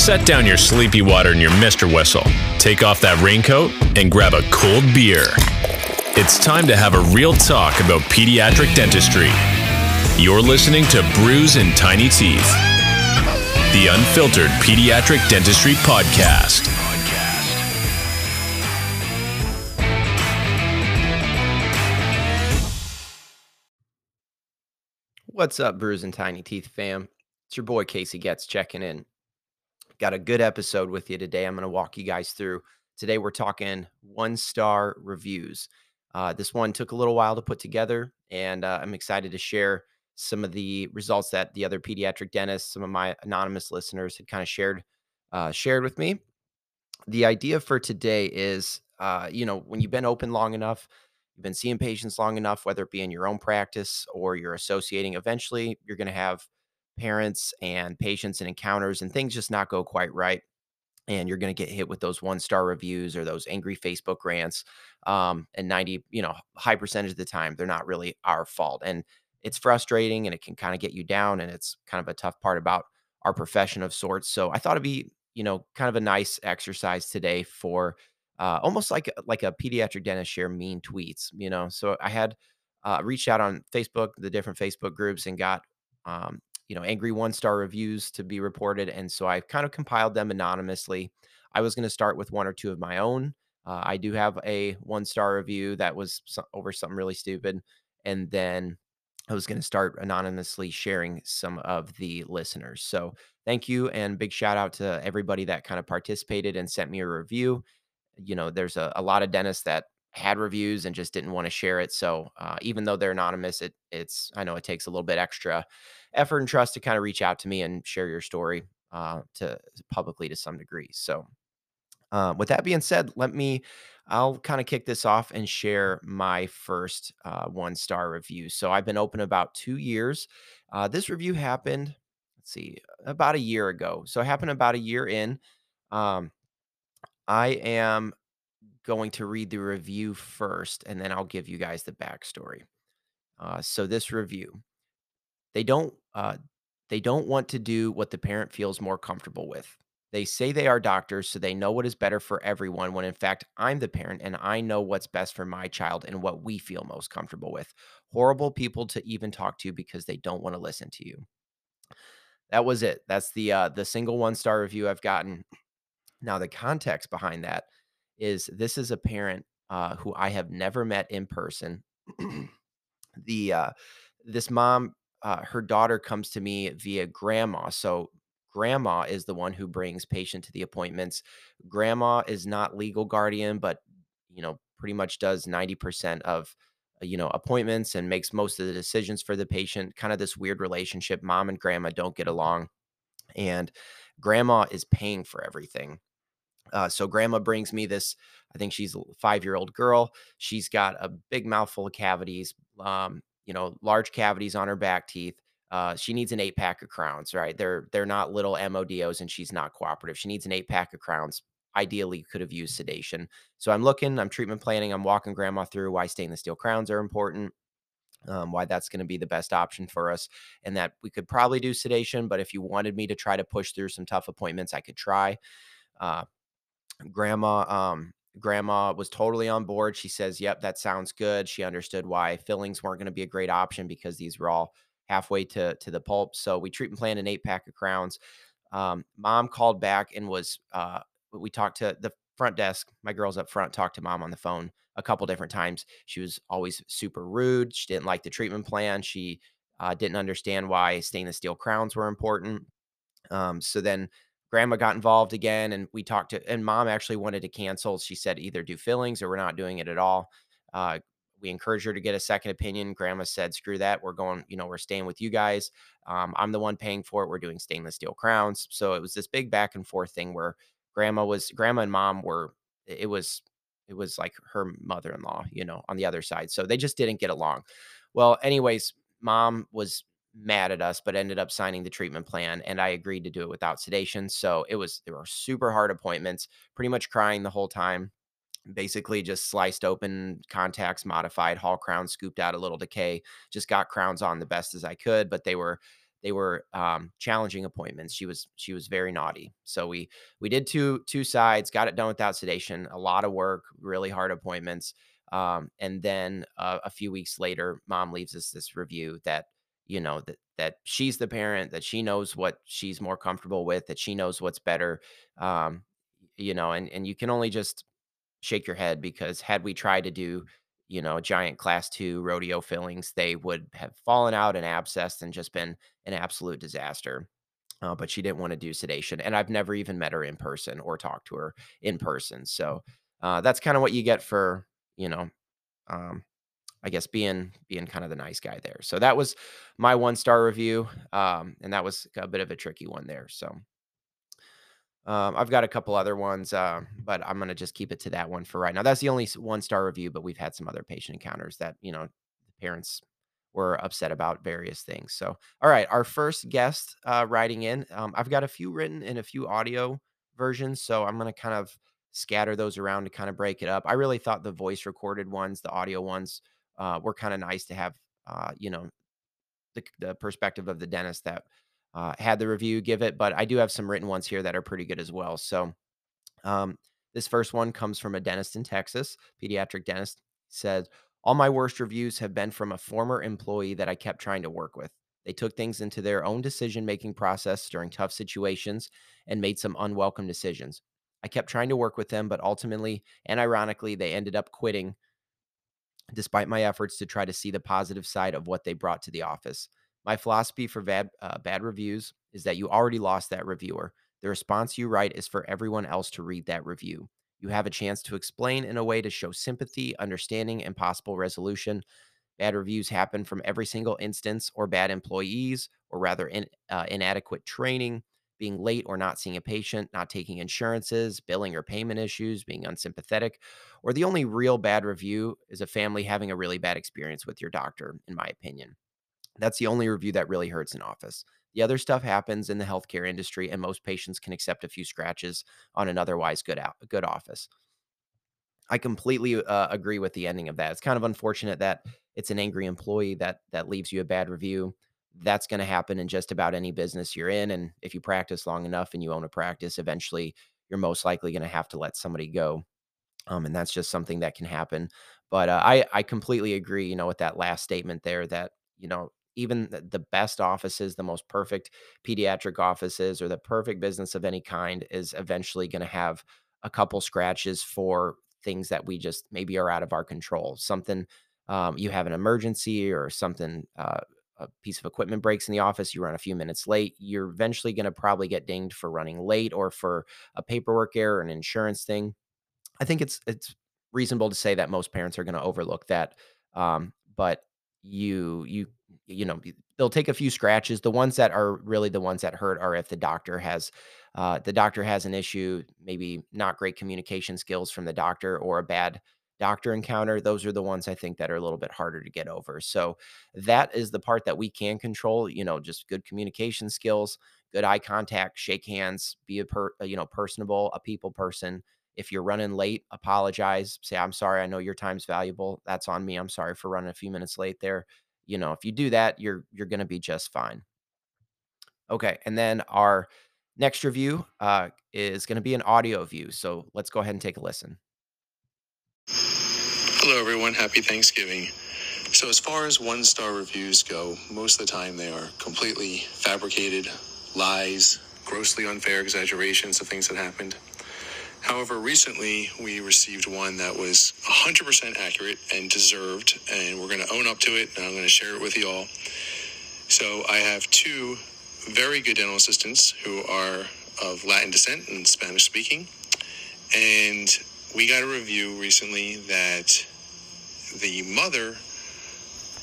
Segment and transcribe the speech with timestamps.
[0.00, 1.84] Set down your sleepy water and your Mr.
[1.94, 2.24] Whistle.
[2.58, 5.26] Take off that raincoat and grab a cold beer.
[6.16, 9.28] It's time to have a real talk about pediatric dentistry.
[10.16, 12.48] You're listening to Brews and Tiny Teeth,
[13.76, 16.66] the unfiltered pediatric dentistry podcast.
[25.26, 27.10] What's up, Brews and Tiny Teeth fam?
[27.48, 29.04] It's your boy Casey Getz checking in.
[30.00, 31.44] Got a good episode with you today.
[31.44, 32.62] I'm going to walk you guys through.
[32.96, 35.68] Today, we're talking one star reviews.
[36.14, 39.36] Uh, this one took a little while to put together, and uh, I'm excited to
[39.36, 44.16] share some of the results that the other pediatric dentists, some of my anonymous listeners
[44.16, 44.84] had kind of shared
[45.32, 46.18] uh, shared with me.
[47.06, 50.88] The idea for today is, uh, you know, when you've been open long enough,
[51.36, 54.54] you've been seeing patients long enough, whether it be in your own practice or you're
[54.54, 56.46] associating, eventually you're going to have
[57.00, 60.42] parents and patients and encounters and things just not go quite right
[61.08, 64.18] and you're going to get hit with those one star reviews or those angry facebook
[64.24, 64.64] rants
[65.06, 68.82] um, and 90 you know high percentage of the time they're not really our fault
[68.84, 69.02] and
[69.42, 72.14] it's frustrating and it can kind of get you down and it's kind of a
[72.14, 72.84] tough part about
[73.22, 76.38] our profession of sorts so i thought it'd be you know kind of a nice
[76.42, 77.96] exercise today for
[78.38, 82.36] uh, almost like like a pediatric dentist share mean tweets you know so i had
[82.84, 85.62] uh, reached out on facebook the different facebook groups and got
[86.06, 86.40] um,
[86.70, 88.88] you know, angry one star reviews to be reported.
[88.88, 91.10] And so I kind of compiled them anonymously.
[91.52, 93.34] I was going to start with one or two of my own.
[93.66, 96.22] Uh, I do have a one star review that was
[96.54, 97.60] over something really stupid.
[98.04, 98.78] And then
[99.28, 102.82] I was going to start anonymously sharing some of the listeners.
[102.82, 106.88] So thank you and big shout out to everybody that kind of participated and sent
[106.88, 107.64] me a review.
[108.16, 111.46] You know, there's a, a lot of dentists that had reviews and just didn't want
[111.46, 111.92] to share it.
[111.92, 115.18] So uh, even though they're anonymous, it it's I know it takes a little bit
[115.18, 115.64] extra
[116.14, 119.22] effort and trust to kind of reach out to me and share your story uh,
[119.34, 119.58] to
[119.90, 120.88] publicly to some degree.
[120.92, 121.26] So
[122.12, 123.62] uh, with that being said, let me
[124.08, 128.48] I'll kind of kick this off and share my first uh, one star review.
[128.48, 130.26] So I've been open about two years.
[130.72, 131.94] Uh, this review happened,
[132.36, 134.02] let's see, about a year ago.
[134.06, 135.38] So it happened about a year in.
[135.92, 136.32] Um,
[137.28, 138.12] I am
[138.90, 142.62] going to read the review first, and then I'll give you guys the backstory.
[143.38, 144.62] Uh, so this review,
[145.54, 146.38] they don't uh,
[146.88, 149.76] they don't want to do what the parent feels more comfortable with.
[150.12, 152.92] They say they are doctors, so they know what is better for everyone.
[152.92, 156.20] When in fact, I'm the parent, and I know what's best for my child and
[156.20, 157.72] what we feel most comfortable with.
[158.12, 161.24] Horrible people to even talk to because they don't want to listen to you.
[162.50, 163.02] That was it.
[163.06, 165.44] That's the uh, the single one star review I've gotten.
[166.20, 167.64] Now the context behind that
[168.20, 171.82] is this is a parent uh, who I have never met in person.
[173.26, 173.70] the uh,
[174.24, 177.70] this mom, uh, her daughter comes to me via grandma.
[177.70, 178.10] So
[178.52, 181.22] grandma is the one who brings patient to the appointments.
[181.68, 183.78] Grandma is not legal guardian, but
[184.32, 186.54] you know pretty much does ninety percent of
[187.02, 189.96] uh, you know appointments and makes most of the decisions for the patient.
[189.96, 191.22] Kind of this weird relationship.
[191.22, 192.68] Mom and grandma don't get along,
[193.36, 193.70] and
[194.20, 195.98] grandma is paying for everything.
[196.72, 198.16] Uh, so grandma brings me this.
[198.54, 200.12] I think she's a five year old girl.
[200.38, 205.06] She's got a big mouthful of cavities, um, you know, large cavities on her back
[205.08, 205.34] teeth.
[205.70, 207.56] Uh, she needs an eight pack of crowns, right?
[207.56, 210.18] They're they're not little MODOs, and she's not cooperative.
[210.18, 211.42] She needs an eight pack of crowns.
[211.76, 213.28] Ideally, could have used sedation.
[213.58, 214.18] So I'm looking.
[214.18, 214.92] I'm treatment planning.
[214.92, 217.52] I'm walking grandma through why stainless steel crowns are important.
[218.26, 220.28] Um, why that's going to be the best option for us,
[220.64, 222.26] and that we could probably do sedation.
[222.26, 224.96] But if you wanted me to try to push through some tough appointments, I could
[224.96, 225.38] try.
[226.00, 226.24] Uh,
[227.12, 229.96] grandma um grandma was totally on board.
[229.96, 231.48] She says yep that sounds good.
[231.48, 234.74] She understood why fillings weren't going to be a great option because these were all
[235.08, 238.18] halfway to to the pulp so we treat and plan an eight pack of crowns.
[238.72, 241.00] Um, mom called back and was uh,
[241.32, 244.36] we talked to the front desk my girls up front talked to mom on the
[244.36, 245.86] phone a couple different times.
[246.06, 249.40] She was always super rude she didn't like the treatment plan she
[249.80, 252.66] uh, didn't understand why stainless steel crowns were important.
[253.30, 254.08] Um, so then
[254.50, 257.98] grandma got involved again and we talked to and mom actually wanted to cancel.
[257.98, 260.30] She said either do fillings or we're not doing it at all.
[260.74, 260.98] Uh,
[261.40, 262.92] we encouraged her to get a second opinion.
[262.92, 265.70] Grandma said screw that we're going you know we're staying with you guys.
[266.06, 267.28] Um, i'm the one paying for it.
[267.28, 268.66] We're doing stainless steel crowns.
[268.70, 270.56] So it was this big back and forth thing where
[270.92, 272.54] grandma was grandma and mom were
[272.86, 273.42] it was
[273.88, 276.50] it was like her mother-in-law you know on the other side.
[276.50, 277.62] So they just didn't get along.
[278.14, 280.04] Well anyways mom was
[280.34, 282.62] mad at us, but ended up signing the treatment plan.
[282.66, 284.28] And I agreed to do it without sedation.
[284.28, 288.10] So it was, there were super hard appointments, pretty much crying the whole time.
[288.74, 293.88] Basically, just sliced open contacts, modified Hall crown scooped out a little decay, just got
[293.88, 295.80] crowns on the best as I could, but they were
[296.22, 298.12] they were um, challenging appointments.
[298.12, 299.54] She was she was very naughty.
[299.64, 300.10] So we
[300.40, 302.86] we did two two sides, got it done without sedation.
[302.92, 304.92] A lot of work, really hard appointments.
[305.32, 309.46] Um, and then uh, a few weeks later, mom leaves us this review that
[309.90, 313.86] you know that that she's the parent, that she knows what she's more comfortable with,
[313.88, 315.00] that she knows what's better.
[315.38, 315.82] Um,
[316.36, 317.84] you know, and and you can only just
[318.40, 320.44] shake your head because had we tried to do
[320.90, 325.32] you know, giant class two rodeo fillings, they would have fallen out and abscessed and
[325.32, 327.28] just been an absolute disaster.
[327.80, 329.20] Uh, but she didn't want to do sedation.
[329.20, 332.44] And I've never even met her in person or talked to her in person.
[332.44, 332.82] So
[333.22, 334.66] uh, that's kind of what you get for,
[334.96, 335.30] you know,
[335.88, 336.24] um,
[336.82, 338.78] I guess being being kind of the nice guy there.
[338.82, 339.36] So that was
[339.78, 343.28] my one star review, um, and that was a bit of a tricky one there.
[343.28, 343.54] So
[345.06, 348.10] um, I've got a couple other ones, uh, but I'm gonna just keep it to
[348.10, 348.82] that one for right now.
[348.82, 351.92] That's the only one star review, but we've had some other patient encounters that you
[351.92, 352.08] know
[352.60, 353.00] parents
[353.54, 355.12] were upset about various things.
[355.14, 359.02] So, all right, our first guest uh, writing in, um, I've got a few written
[359.02, 359.98] and a few audio
[360.36, 361.76] versions, so I'm gonna kind of
[362.12, 363.84] scatter those around to kind of break it up.
[363.86, 366.42] I really thought the voice recorded ones, the audio ones,
[366.80, 367.94] uh, were kind of nice to have.
[368.26, 368.86] Uh, you know,
[369.74, 371.44] the, the perspective of the dentist that
[371.94, 374.54] uh, had the review give it, but I do have some written ones here that
[374.54, 375.36] are pretty good as well.
[375.36, 375.72] So,
[376.44, 376.76] um,
[377.14, 380.22] this first one comes from a dentist in Texas, pediatric dentist.
[380.48, 380.88] Said,
[381.24, 384.50] All my worst reviews have been from a former employee that I kept trying to
[384.50, 384.90] work with.
[385.26, 388.90] They took things into their own decision making process during tough situations
[389.26, 390.82] and made some unwelcome decisions.
[391.22, 394.94] I kept trying to work with them, but ultimately and ironically, they ended up quitting
[396.14, 399.10] despite my efforts to try to see the positive side of what they brought to
[399.10, 399.68] the office.
[400.04, 403.92] My philosophy for bad, uh, bad reviews is that you already lost that reviewer.
[404.22, 407.08] The response you write is for everyone else to read that review.
[407.40, 411.16] You have a chance to explain in a way to show sympathy, understanding, and possible
[411.16, 411.82] resolution.
[412.38, 417.44] Bad reviews happen from every single instance, or bad employees, or rather in, uh, inadequate
[417.44, 418.02] training,
[418.40, 422.66] being late or not seeing a patient, not taking insurances, billing or payment issues, being
[422.66, 423.40] unsympathetic,
[423.84, 427.40] or the only real bad review is a family having a really bad experience with
[427.40, 428.76] your doctor, in my opinion.
[429.38, 431.24] That's the only review that really hurts in office.
[431.54, 434.84] The other stuff happens in the healthcare industry, and most patients can accept a few
[434.84, 435.44] scratches
[435.74, 437.48] on an otherwise good out, good office.
[438.68, 440.70] I completely uh, agree with the ending of that.
[440.72, 441.84] It's kind of unfortunate that
[442.14, 444.76] it's an angry employee that that leaves you a bad review.
[445.22, 448.46] That's going to happen in just about any business you're in, and if you practice
[448.46, 450.34] long enough and you own a practice, eventually
[450.70, 452.64] you're most likely going to have to let somebody go.
[453.26, 454.88] Um, and that's just something that can happen.
[455.30, 456.88] But uh, I I completely agree.
[456.88, 461.02] You know, with that last statement there, that you know even the best offices, the
[461.04, 461.70] most perfect
[462.06, 466.24] pediatric offices, or the perfect business of any kind is eventually going to have
[466.62, 470.56] a couple scratches for things that we just maybe are out of our control.
[470.56, 471.06] Something
[471.48, 474.00] um, you have an emergency or something, uh,
[474.40, 477.28] a piece of equipment breaks in the office, you run a few minutes late, you're
[477.28, 481.28] eventually going to probably get dinged for running late or for a paperwork error, an
[481.28, 482.14] insurance thing.
[482.80, 483.54] I think it's it's
[483.92, 486.14] reasonable to say that most parents are going to overlook that.
[486.54, 487.42] Um, but
[487.82, 488.66] you you
[489.06, 489.40] you know
[489.76, 492.74] they'll take a few scratches the ones that are really the ones that hurt are
[492.74, 493.70] if the doctor has
[494.14, 498.58] uh, the doctor has an issue maybe not great communication skills from the doctor or
[498.58, 499.00] a bad
[499.40, 502.10] doctor encounter those are the ones i think that are a little bit harder to
[502.10, 502.96] get over so
[503.34, 507.18] that is the part that we can control you know just good communication skills
[507.52, 511.62] good eye contact shake hands be a per you know personable a people person
[511.96, 513.78] if you're running late, apologize.
[513.82, 514.40] Say, I'm sorry.
[514.40, 515.60] I know your time's valuable.
[515.66, 516.16] That's on me.
[516.16, 517.84] I'm sorry for running a few minutes late there.
[518.26, 520.62] You know, if you do that, you're you're gonna be just fine.
[521.90, 523.08] Okay, and then our
[523.56, 526.30] next review uh, is going to be an audio view.
[526.30, 527.76] So let's go ahead and take a listen.
[530.02, 530.54] Hello, everyone.
[530.54, 531.48] Happy Thanksgiving.
[532.14, 535.98] So, as far as one star reviews go, most of the time they are completely
[535.98, 536.90] fabricated
[537.36, 540.56] lies, grossly unfair exaggerations of things that happened.
[541.42, 547.12] However, recently we received one that was 100% accurate and deserved, and we're going to
[547.12, 548.86] own up to it, and I'm going to share it with you all.
[549.90, 551.16] So, I have two
[551.68, 553.66] very good dental assistants who are
[554.02, 555.88] of Latin descent and Spanish speaking,
[556.74, 557.28] and
[557.76, 559.86] we got a review recently that
[560.78, 561.56] the mother,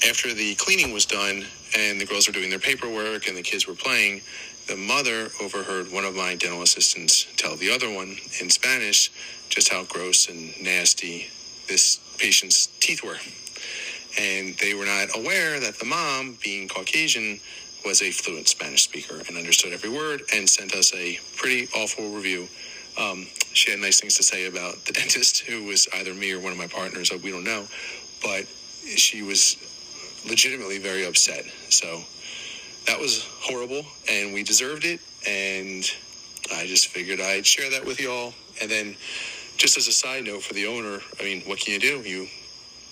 [0.07, 1.45] after the cleaning was done
[1.77, 4.21] and the girls were doing their paperwork and the kids were playing,
[4.67, 9.11] the mother overheard one of my dental assistants tell the other one in Spanish
[9.49, 11.27] just how gross and nasty
[11.67, 13.17] this patient's teeth were.
[14.19, 17.39] And they were not aware that the mom, being Caucasian,
[17.85, 22.09] was a fluent Spanish speaker and understood every word and sent us a pretty awful
[22.09, 22.47] review.
[22.97, 26.39] Um, she had nice things to say about the dentist, who was either me or
[26.39, 27.65] one of my partners, we don't know.
[28.21, 28.45] But
[28.95, 29.57] she was
[30.27, 31.45] legitimately very upset.
[31.69, 32.01] So
[32.87, 34.99] that was horrible, and we deserved it.
[35.27, 35.83] And
[36.55, 38.33] I just figured I'd share that with y'all.
[38.61, 38.95] And then,
[39.57, 42.01] just as a side note for the owner, I mean, what can you do?
[42.07, 42.27] You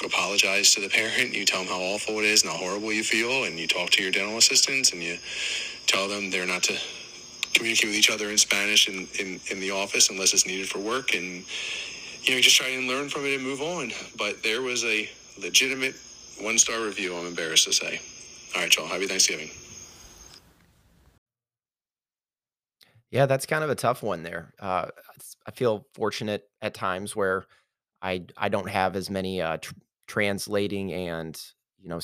[0.03, 3.03] apologize to the parent, you tell them how awful it is and how horrible you
[3.03, 5.17] feel, and you talk to your dental assistants and you
[5.87, 6.77] tell them they're not to
[7.55, 10.79] communicate with each other in Spanish in, in, in the office unless it's needed for
[10.79, 11.13] work.
[11.13, 11.43] And,
[12.23, 13.91] you know, just try and learn from it and move on.
[14.17, 15.09] But there was a
[15.41, 15.95] legitimate
[16.41, 18.01] one star review, I'm embarrassed to say.
[18.55, 18.87] All right, y'all.
[18.87, 19.49] Happy Thanksgiving.
[23.11, 24.53] Yeah, that's kind of a tough one there.
[24.59, 24.87] Uh,
[25.45, 27.45] I feel fortunate at times where
[28.01, 29.73] I I don't have as many uh, tr-
[30.07, 31.41] translating and
[31.79, 31.99] you know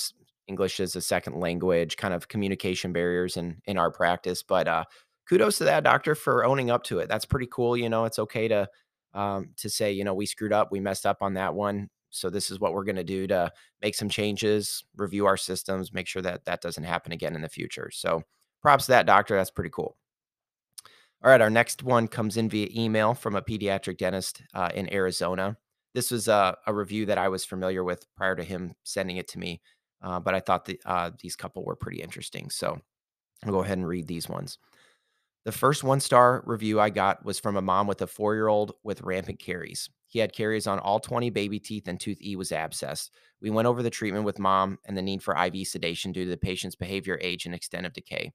[0.48, 4.44] English as a second language kind of communication barriers in in our practice.
[4.44, 4.86] But uh,
[5.32, 7.08] kudos to that doctor for owning up to it.
[7.08, 7.78] That's pretty cool.
[7.78, 8.68] You know, it's okay to
[9.14, 11.90] um, to say you know we screwed up, we messed up on that one.
[12.10, 13.50] So this is what we're going to do to
[13.82, 17.48] make some changes, review our systems, make sure that that doesn't happen again in the
[17.48, 17.90] future.
[17.94, 18.24] So
[18.62, 19.38] props to that doctor.
[19.38, 19.96] That's pretty cool.
[21.24, 24.94] All right, our next one comes in via email from a pediatric dentist uh, in
[24.94, 25.56] Arizona.
[25.94, 29.28] This was a, a, review that I was familiar with prior to him sending it
[29.30, 29.62] to me,
[30.02, 32.50] uh, but I thought the, uh, these couple were pretty interesting.
[32.50, 32.80] So
[33.46, 34.58] I'll go ahead and read these ones.
[35.44, 38.48] The first one star review I got was from a mom with a four year
[38.48, 39.90] old with rampant caries.
[40.08, 43.10] He had caries on all 20 baby teeth, and tooth E was abscessed.
[43.42, 46.30] We went over the treatment with mom and the need for IV sedation due to
[46.30, 48.32] the patient's behavior, age, and extent of decay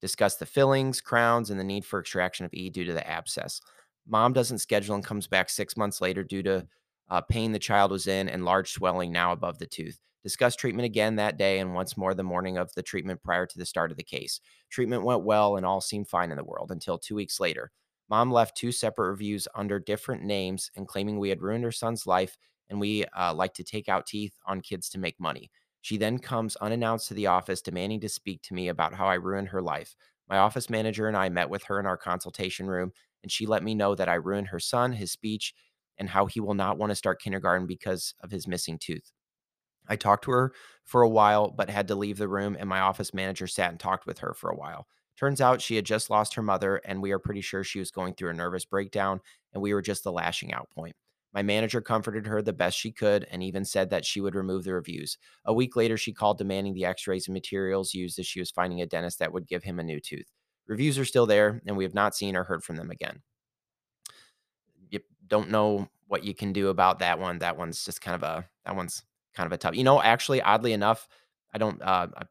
[0.00, 3.60] discuss the fillings, crowns, and the need for extraction of E due to the abscess.
[4.06, 6.66] Mom doesn't schedule and comes back six months later due to
[7.08, 9.98] uh, pain the child was in and large swelling now above the tooth.
[10.26, 13.58] Discuss treatment again that day and once more the morning of the treatment prior to
[13.60, 14.40] the start of the case.
[14.70, 17.70] Treatment went well and all seemed fine in the world until two weeks later.
[18.10, 22.08] Mom left two separate reviews under different names and claiming we had ruined her son's
[22.08, 22.36] life
[22.68, 25.48] and we uh, like to take out teeth on kids to make money.
[25.80, 29.14] She then comes unannounced to the office, demanding to speak to me about how I
[29.14, 29.94] ruined her life.
[30.28, 32.90] My office manager and I met with her in our consultation room,
[33.22, 35.54] and she let me know that I ruined her son, his speech,
[35.98, 39.12] and how he will not want to start kindergarten because of his missing tooth.
[39.88, 40.52] I talked to her
[40.84, 43.80] for a while, but had to leave the room, and my office manager sat and
[43.80, 44.86] talked with her for a while.
[45.16, 47.90] Turns out she had just lost her mother, and we are pretty sure she was
[47.90, 49.20] going through a nervous breakdown,
[49.52, 50.94] and we were just the lashing out point.
[51.32, 54.64] My manager comforted her the best she could and even said that she would remove
[54.64, 55.18] the reviews.
[55.44, 58.50] A week later, she called demanding the x rays and materials used as she was
[58.50, 60.26] finding a dentist that would give him a new tooth.
[60.66, 63.22] Reviews are still there, and we have not seen or heard from them again.
[64.90, 67.38] You don't know what you can do about that one.
[67.38, 69.02] That one's just kind of a that one's
[69.36, 69.76] kind of a tough.
[69.76, 71.08] You know, actually, oddly enough,
[71.54, 71.80] I don't.
[71.82, 72.22] Uh, I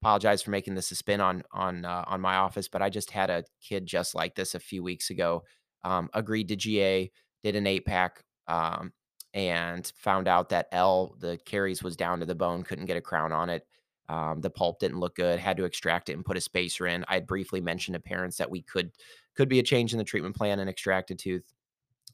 [0.00, 3.10] apologize for making this a spin on on uh, on my office, but I just
[3.10, 5.44] had a kid just like this a few weeks ago.
[5.84, 7.10] Um, agreed to GA,
[7.42, 8.92] did an eight pack, um,
[9.34, 13.02] and found out that L, the caries was down to the bone, couldn't get a
[13.02, 13.66] crown on it.
[14.08, 17.04] Um, the pulp didn't look good, had to extract it and put a spacer in.
[17.08, 18.92] I had briefly mentioned to parents that we could
[19.34, 21.52] could be a change in the treatment plan and extract a tooth.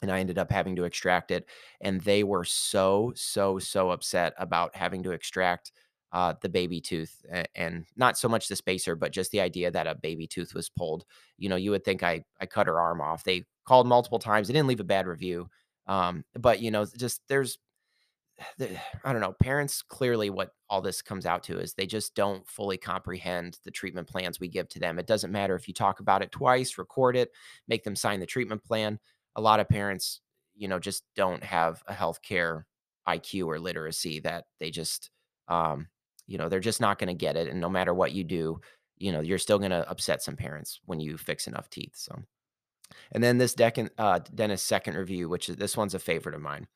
[0.02, 1.46] And I ended up having to extract it.
[1.80, 5.72] And they were so, so, so upset about having to extract
[6.12, 9.86] uh, the baby tooth and not so much the spacer, but just the idea that
[9.86, 11.04] a baby tooth was pulled.
[11.38, 13.24] You know, you would think I, I cut her arm off.
[13.24, 14.48] They called multiple times.
[14.48, 15.48] They didn't leave a bad review.
[15.86, 17.58] Um, but you know, just there's
[19.04, 22.46] I don't know, parents clearly what all this comes out to is they just don't
[22.46, 24.98] fully comprehend the treatment plans we give to them.
[24.98, 27.30] It doesn't matter if you talk about it twice, record it,
[27.68, 28.98] make them sign the treatment plan.
[29.36, 30.20] A lot of parents,
[30.54, 32.64] you know, just don't have a healthcare
[33.08, 35.10] IQ or literacy that they just
[35.48, 35.88] um,
[36.26, 38.60] you know, they're just not going to get it and no matter what you do,
[38.98, 41.94] you know, you're still going to upset some parents when you fix enough teeth.
[41.94, 42.22] So
[43.12, 46.40] and then this Deccan, uh, Dennis second review, which is this one's a favorite of
[46.40, 46.66] mine.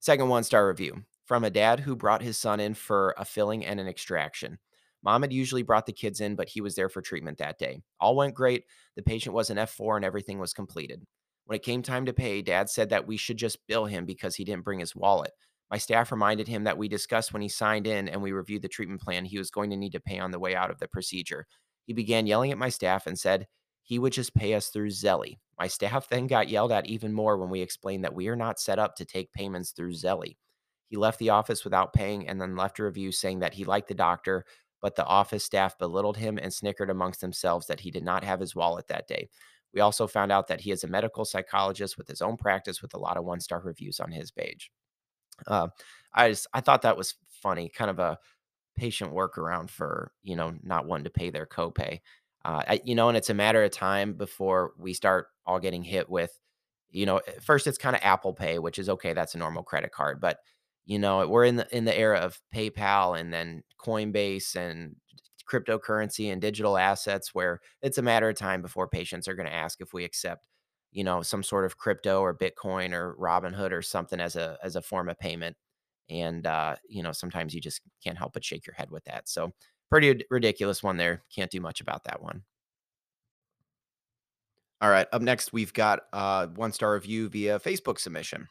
[0.00, 3.64] Second one star review from a dad who brought his son in for a filling
[3.64, 4.58] and an extraction.
[5.02, 7.80] Mom had usually brought the kids in, but he was there for treatment that day.
[8.00, 8.64] All went great.
[8.96, 11.02] The patient was an F4 and everything was completed.
[11.46, 14.36] When it came time to pay, dad said that we should just bill him because
[14.36, 15.32] he didn't bring his wallet.
[15.70, 18.68] My staff reminded him that we discussed when he signed in and we reviewed the
[18.68, 20.88] treatment plan he was going to need to pay on the way out of the
[20.88, 21.46] procedure.
[21.86, 23.46] He began yelling at my staff and said
[23.82, 25.38] he would just pay us through Zelle.
[25.58, 28.60] My staff then got yelled at even more when we explained that we are not
[28.60, 30.36] set up to take payments through Zelle.
[30.88, 33.88] He left the office without paying and then left a review saying that he liked
[33.88, 34.44] the doctor,
[34.82, 38.40] but the office staff belittled him and snickered amongst themselves that he did not have
[38.40, 39.30] his wallet that day.
[39.74, 42.94] We also found out that he is a medical psychologist with his own practice with
[42.94, 44.70] a lot of one star reviews on his page.
[45.46, 45.68] Uh,
[46.14, 48.18] I just I thought that was funny, kind of a
[48.76, 52.00] patient workaround for you know not wanting to pay their copay.
[52.44, 55.84] Uh, I, you know, and it's a matter of time before we start all getting
[55.84, 56.36] hit with,
[56.90, 59.12] you know, first it's kind of Apple Pay, which is okay.
[59.12, 60.38] That's a normal credit card, but
[60.84, 64.96] you know, we're in the in the era of PayPal and then Coinbase and
[65.52, 69.54] cryptocurrency and digital assets where it's a matter of time before patients are going to
[69.54, 70.48] ask if we accept
[70.92, 74.76] you know some sort of crypto or bitcoin or robinhood or something as a as
[74.76, 75.56] a form of payment.
[76.10, 79.28] And uh, you know sometimes you just can't help but shake your head with that.
[79.28, 79.52] So
[79.90, 81.22] pretty ridiculous one there.
[81.34, 82.42] Can't do much about that one.
[84.80, 88.48] All right up next we've got uh, one star review via facebook submission.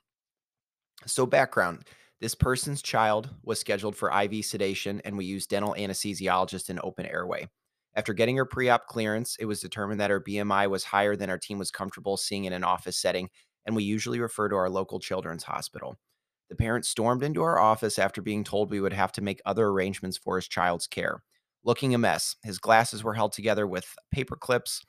[1.05, 1.85] So background
[2.21, 7.05] this person's child was scheduled for iv sedation and we used dental anesthesiologist in open
[7.05, 7.47] airway
[7.95, 11.29] after getting her pre op clearance, it was determined that her BMI was higher than
[11.29, 13.29] our team was comfortable seeing in an office setting,
[13.65, 15.97] and we usually refer to our local children's hospital.
[16.49, 19.67] The parent stormed into our office after being told we would have to make other
[19.67, 21.23] arrangements for his child's care.
[21.63, 24.81] Looking a mess, his glasses were held together with paper clips,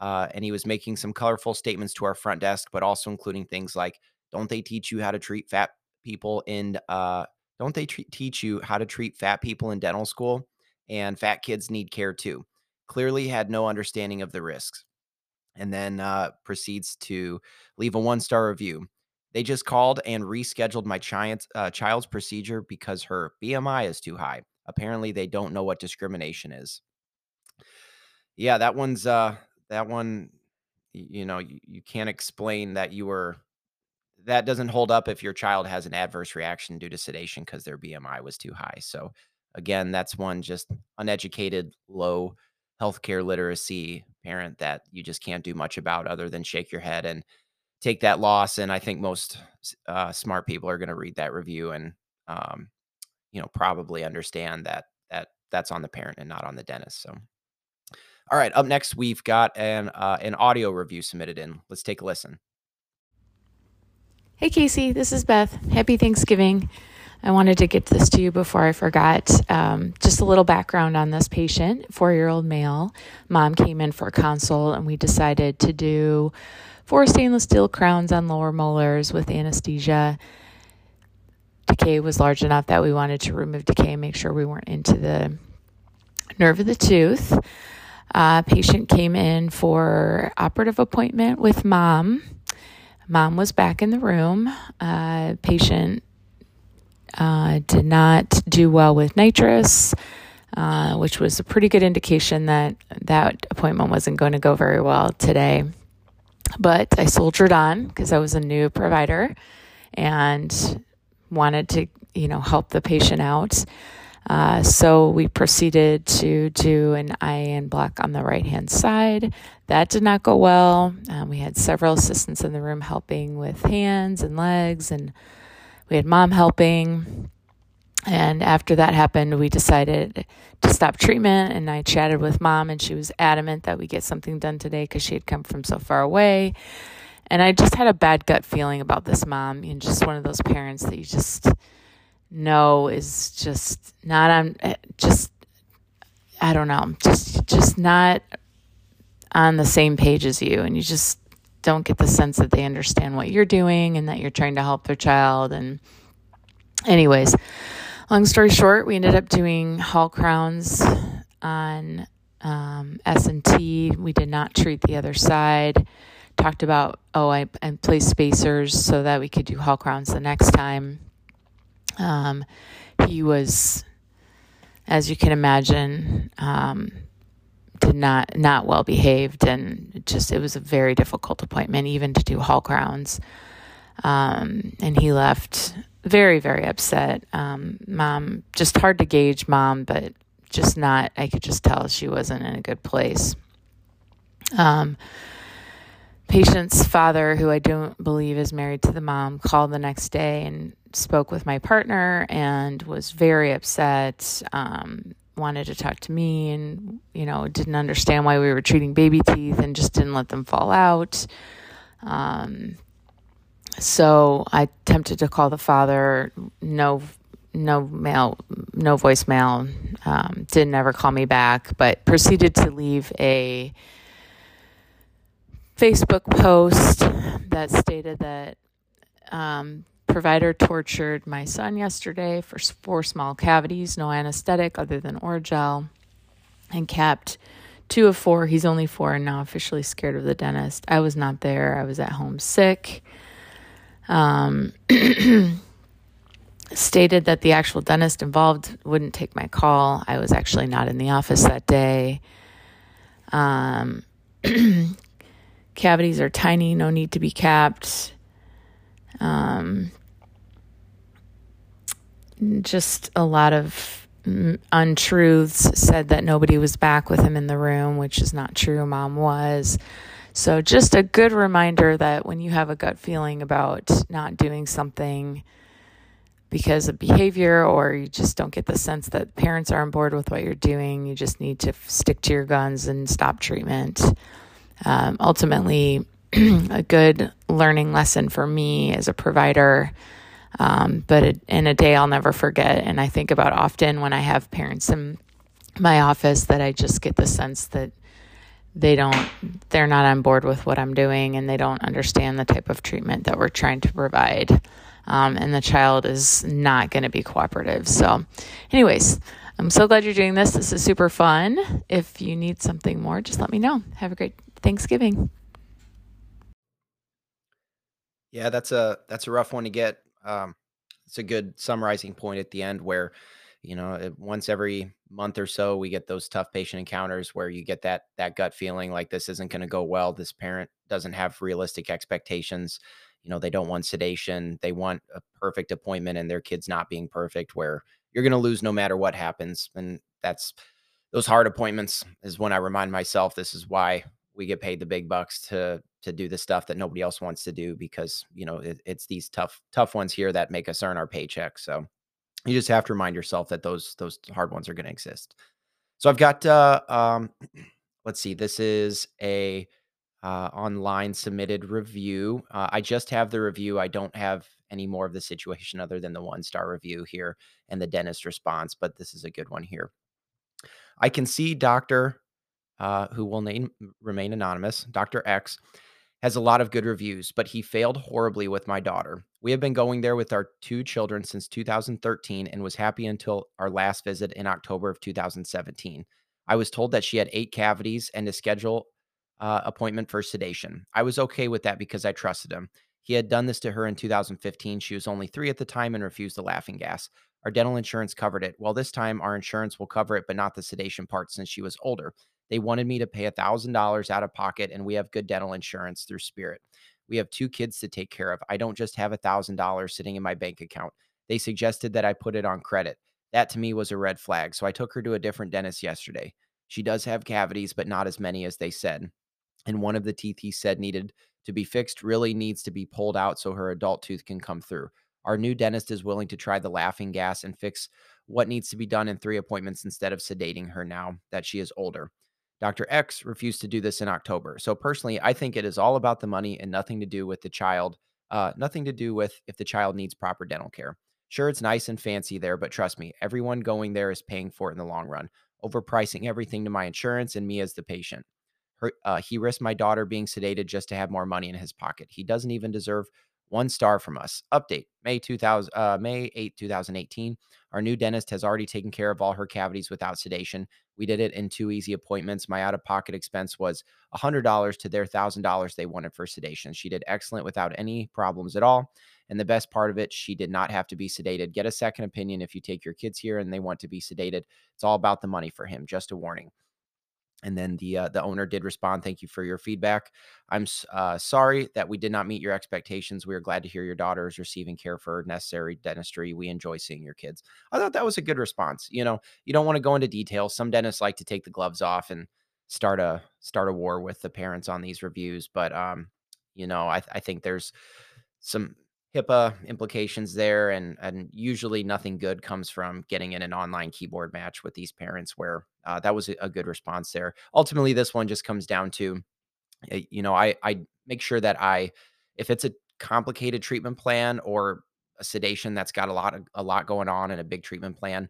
[0.00, 3.46] uh, and he was making some colorful statements to our front desk, but also including
[3.46, 4.00] things like,
[4.32, 5.70] "Don't they teach you how to treat fat
[6.06, 6.78] people in?
[6.88, 7.26] Uh,
[7.58, 10.48] don't they teach you how to treat fat people in dental school?"
[10.88, 12.46] and fat kids need care too.
[12.86, 14.84] Clearly had no understanding of the risks.
[15.56, 17.40] And then uh, proceeds to
[17.78, 18.86] leave a one star review.
[19.32, 24.16] They just called and rescheduled my child's, uh, child's procedure because her BMI is too
[24.16, 24.42] high.
[24.66, 26.82] Apparently, they don't know what discrimination is.
[28.36, 29.36] Yeah, that one's uh,
[29.68, 30.30] that one.
[30.92, 33.36] You know, you, you can't explain that you were
[34.26, 37.64] that doesn't hold up if your child has an adverse reaction due to sedation because
[37.64, 38.78] their BMI was too high.
[38.80, 39.12] So
[39.54, 40.68] again, that's one just
[40.98, 42.34] uneducated, low
[42.80, 47.06] healthcare literacy parent that you just can't do much about other than shake your head
[47.06, 47.24] and
[47.80, 48.58] take that loss.
[48.58, 49.38] And I think most
[49.86, 51.92] uh, smart people are going to read that review and,
[52.28, 52.68] um,
[53.32, 57.00] you know, probably understand that that that's on the parent and not on the dentist.
[57.00, 57.14] So,
[58.30, 61.60] all right, up next we've got an uh, an audio review submitted in.
[61.68, 62.40] Let's take a listen.
[64.38, 65.50] Hey Casey, this is Beth.
[65.72, 66.68] Happy Thanksgiving.
[67.22, 69.30] I wanted to get this to you before I forgot.
[69.50, 72.94] Um, just a little background on this patient, four year old male.
[73.30, 76.34] Mom came in for a consult, and we decided to do
[76.84, 80.18] four stainless steel crowns on lower molars with anesthesia.
[81.66, 84.68] Decay was large enough that we wanted to remove decay and make sure we weren't
[84.68, 85.38] into the
[86.38, 87.38] nerve of the tooth.
[88.14, 92.35] Uh, patient came in for operative appointment with mom.
[93.08, 94.52] Mom was back in the room.
[94.80, 96.02] Uh, patient
[97.16, 99.94] uh, did not do well with nitrous,
[100.56, 104.80] uh, which was a pretty good indication that that appointment wasn't going to go very
[104.80, 105.64] well today.
[106.58, 109.34] But I soldiered on because I was a new provider
[109.94, 110.84] and
[111.30, 113.64] wanted to, you know, help the patient out.
[114.28, 119.32] Uh, so we proceeded to do an IAN block on the right hand side.
[119.66, 120.94] That did not go well.
[121.08, 125.12] Um, we had several assistants in the room helping with hands and legs and
[125.88, 127.30] we had mom helping.
[128.06, 130.26] And after that happened, we decided
[130.62, 131.52] to stop treatment.
[131.52, 134.84] And I chatted with mom, and she was adamant that we get something done today
[134.84, 136.54] because she had come from so far away.
[137.28, 140.22] And I just had a bad gut feeling about this mom, and just one of
[140.22, 141.48] those parents that you just
[142.30, 145.32] know is just not on, eh, just,
[146.40, 148.22] I don't know, just, just not
[149.36, 150.62] on the same page as you.
[150.62, 151.18] And you just
[151.60, 154.62] don't get the sense that they understand what you're doing and that you're trying to
[154.62, 155.52] help their child.
[155.52, 155.78] And,
[156.86, 157.36] anyways,
[158.10, 160.82] long story short, we ended up doing Hall crowns
[161.42, 162.06] on
[162.40, 163.90] um, S and T.
[163.90, 165.86] We did not treat the other side.
[166.38, 170.20] Talked about oh, I, I placed spacers so that we could do Hall crowns the
[170.20, 171.00] next time.
[171.98, 172.44] Um,
[173.06, 173.84] he was,
[174.86, 176.90] as you can imagine, um,
[177.92, 182.38] not not well behaved and just it was a very difficult appointment even to do
[182.38, 183.20] hall crowns.
[184.04, 187.24] Um, and he left very very upset.
[187.32, 190.12] Um, mom just hard to gauge mom but
[190.48, 193.34] just not i could just tell she wasn't in a good place.
[194.56, 194.96] Um,
[196.28, 200.44] patient's father who i don't believe is married to the mom called the next day
[200.44, 204.42] and spoke with my partner and was very upset.
[204.52, 208.94] Um, wanted to talk to me and, you know, didn't understand why we were treating
[208.94, 211.26] baby teeth and just didn't let them fall out.
[212.02, 212.76] Um,
[213.78, 217.02] so I attempted to call the father, no,
[217.52, 218.38] no mail,
[218.72, 219.70] no voicemail,
[220.06, 223.72] um, didn't ever call me back, but proceeded to leave a
[225.76, 227.00] Facebook post
[227.50, 228.56] that stated that
[229.30, 235.88] um, provider tortured my son yesterday for four small cavities, no anesthetic other than Orajel,
[236.70, 237.38] and kept
[237.88, 238.46] two of four.
[238.46, 240.84] He's only four and now officially scared of the dentist.
[240.88, 241.78] I was not there.
[241.78, 243.02] I was at home sick.
[244.08, 244.72] Um,
[246.72, 250.02] stated that the actual dentist involved wouldn't take my call.
[250.06, 252.20] I was actually not in the office that day.
[253.32, 254.04] Um,
[255.74, 258.12] cavities are tiny, no need to be capped.
[259.20, 259.90] Um,
[262.62, 264.06] just a lot of
[264.72, 268.84] untruths said that nobody was back with him in the room, which is not true.
[268.84, 269.78] Mom was.
[270.32, 274.66] So, just a good reminder that when you have a gut feeling about not doing
[274.66, 275.42] something
[276.50, 280.12] because of behavior, or you just don't get the sense that parents are on board
[280.12, 284.02] with what you're doing, you just need to stick to your guns and stop treatment.
[284.84, 286.04] Um, ultimately,
[286.70, 289.92] a good learning lesson for me as a provider
[290.58, 292.84] um, but in a day I'll never forget.
[292.84, 295.18] And I think about often when I have parents in
[295.78, 297.90] my office that I just get the sense that
[298.74, 299.28] they don't,
[299.70, 302.82] they're not on board with what I'm doing and they don't understand the type of
[302.82, 304.50] treatment that we're trying to provide.
[305.06, 307.86] Um, and the child is not going to be cooperative.
[307.86, 308.24] So,
[308.72, 309.20] anyways,
[309.58, 310.50] I'm so glad you're doing this.
[310.50, 311.84] This is super fun.
[311.88, 313.82] If you need something more, just let me know.
[313.96, 315.30] Have a great Thanksgiving.
[318.36, 320.54] Yeah, that's a that's a rough one to get um,
[321.06, 323.12] it's a good summarizing point at the end where
[323.62, 327.64] you know once every month or so we get those tough patient encounters where you
[327.64, 331.14] get that that gut feeling like this isn't going to go well this parent doesn't
[331.14, 332.78] have realistic expectations
[333.22, 336.90] you know they don't want sedation they want a perfect appointment and their kids not
[336.90, 340.52] being perfect where you're going to lose no matter what happens and that's
[341.10, 344.84] those hard appointments is when i remind myself this is why we get paid the
[344.84, 348.46] big bucks to to do the stuff that nobody else wants to do because you
[348.46, 351.58] know it, it's these tough tough ones here that make us earn our paycheck.
[351.58, 351.84] So
[352.46, 355.34] you just have to remind yourself that those those hard ones are going to exist.
[355.98, 357.30] So i've got uh um
[358.04, 359.66] let's see this is a
[360.22, 362.42] uh, online submitted review.
[362.50, 363.78] Uh, i just have the review.
[363.78, 367.36] I don't have any more of the situation other than the one star review here
[367.68, 369.90] and the dentist response but this is a good one here.
[370.98, 372.20] I can see doctor
[372.78, 373.70] uh, who will name
[374.02, 375.58] remain anonymous dr x
[376.26, 379.24] has a lot of good reviews, but he failed horribly with my daughter.
[379.42, 383.44] We have been going there with our two children since 2013 and was happy until
[383.60, 386.04] our last visit in October of 2017.
[386.48, 388.86] I was told that she had eight cavities and a schedule
[389.38, 390.84] uh, appointment for sedation.
[390.92, 392.70] I was okay with that because I trusted him.
[393.04, 394.80] He had done this to her in 2015.
[394.80, 397.08] She was only three at the time and refused the laughing gas.
[397.44, 398.56] Our dental insurance covered it.
[398.58, 401.62] Well, this time our insurance will cover it, but not the sedation part since she
[401.62, 402.14] was older.
[402.50, 406.04] They wanted me to pay $1,000 out of pocket, and we have good dental insurance
[406.04, 406.60] through Spirit.
[407.08, 408.40] We have two kids to take care of.
[408.48, 410.92] I don't just have $1,000 sitting in my bank account.
[411.28, 412.98] They suggested that I put it on credit.
[413.32, 414.54] That to me was a red flag.
[414.54, 416.32] So I took her to a different dentist yesterday.
[416.68, 419.10] She does have cavities, but not as many as they said.
[419.66, 421.12] And one of the teeth he said needed
[421.44, 424.60] to be fixed really needs to be pulled out so her adult tooth can come
[424.60, 424.88] through.
[425.24, 427.88] Our new dentist is willing to try the laughing gas and fix
[428.26, 431.58] what needs to be done in three appointments instead of sedating her now that she
[431.58, 432.10] is older.
[432.60, 432.86] Dr.
[432.88, 434.58] X refused to do this in October.
[434.58, 437.42] So personally, I think it is all about the money and nothing to do with
[437.42, 437.98] the child,
[438.30, 440.96] uh, nothing to do with if the child needs proper dental care.
[441.28, 444.70] Sure, it's nice and fancy there, but trust me, everyone going there is paying for
[444.70, 445.28] it in the long run,
[445.64, 448.24] overpricing everything to my insurance and me as the patient.
[448.76, 451.72] Her, uh, he risked my daughter being sedated just to have more money in his
[451.72, 452.08] pocket.
[452.10, 453.06] He doesn't even deserve
[453.48, 454.42] one star from us.
[454.52, 457.36] Update May 2000, uh, May 8, 2018.
[457.72, 460.66] Our new dentist has already taken care of all her cavities without sedation.
[460.96, 462.48] We did it in two easy appointments.
[462.48, 463.84] My out of pocket expense was
[464.16, 466.72] $100 to their $1,000 they wanted for sedation.
[466.72, 468.92] She did excellent without any problems at all.
[469.28, 471.52] And the best part of it, she did not have to be sedated.
[471.52, 474.00] Get a second opinion if you take your kids here and they want to be
[474.00, 474.42] sedated.
[474.74, 475.84] It's all about the money for him.
[475.86, 476.50] Just a warning.
[477.42, 479.04] And then the uh, the owner did respond.
[479.04, 480.10] Thank you for your feedback.
[480.48, 483.26] I'm uh, sorry that we did not meet your expectations.
[483.26, 486.32] We are glad to hear your daughter is receiving care for necessary dentistry.
[486.32, 487.42] We enjoy seeing your kids.
[487.72, 488.88] I thought that was a good response.
[488.90, 490.48] You know, you don't want to go into detail.
[490.48, 492.26] Some dentists like to take the gloves off and
[492.68, 495.46] start a start a war with the parents on these reviews.
[495.46, 496.08] But um,
[496.54, 497.72] you know, I, I think there's
[498.40, 498.76] some
[499.16, 504.32] HIPAA implications there, and and usually nothing good comes from getting in an online keyboard
[504.32, 505.36] match with these parents.
[505.36, 507.34] Where uh, that was a, good response there.
[507.54, 509.22] Ultimately, this one just comes down to,
[509.90, 511.92] eh, you know, I I make sure that I,
[512.36, 514.82] if it's a complicated treatment plan or
[515.18, 517.96] a sedation that's got a lot of a lot going on and a big treatment
[517.96, 518.28] plan,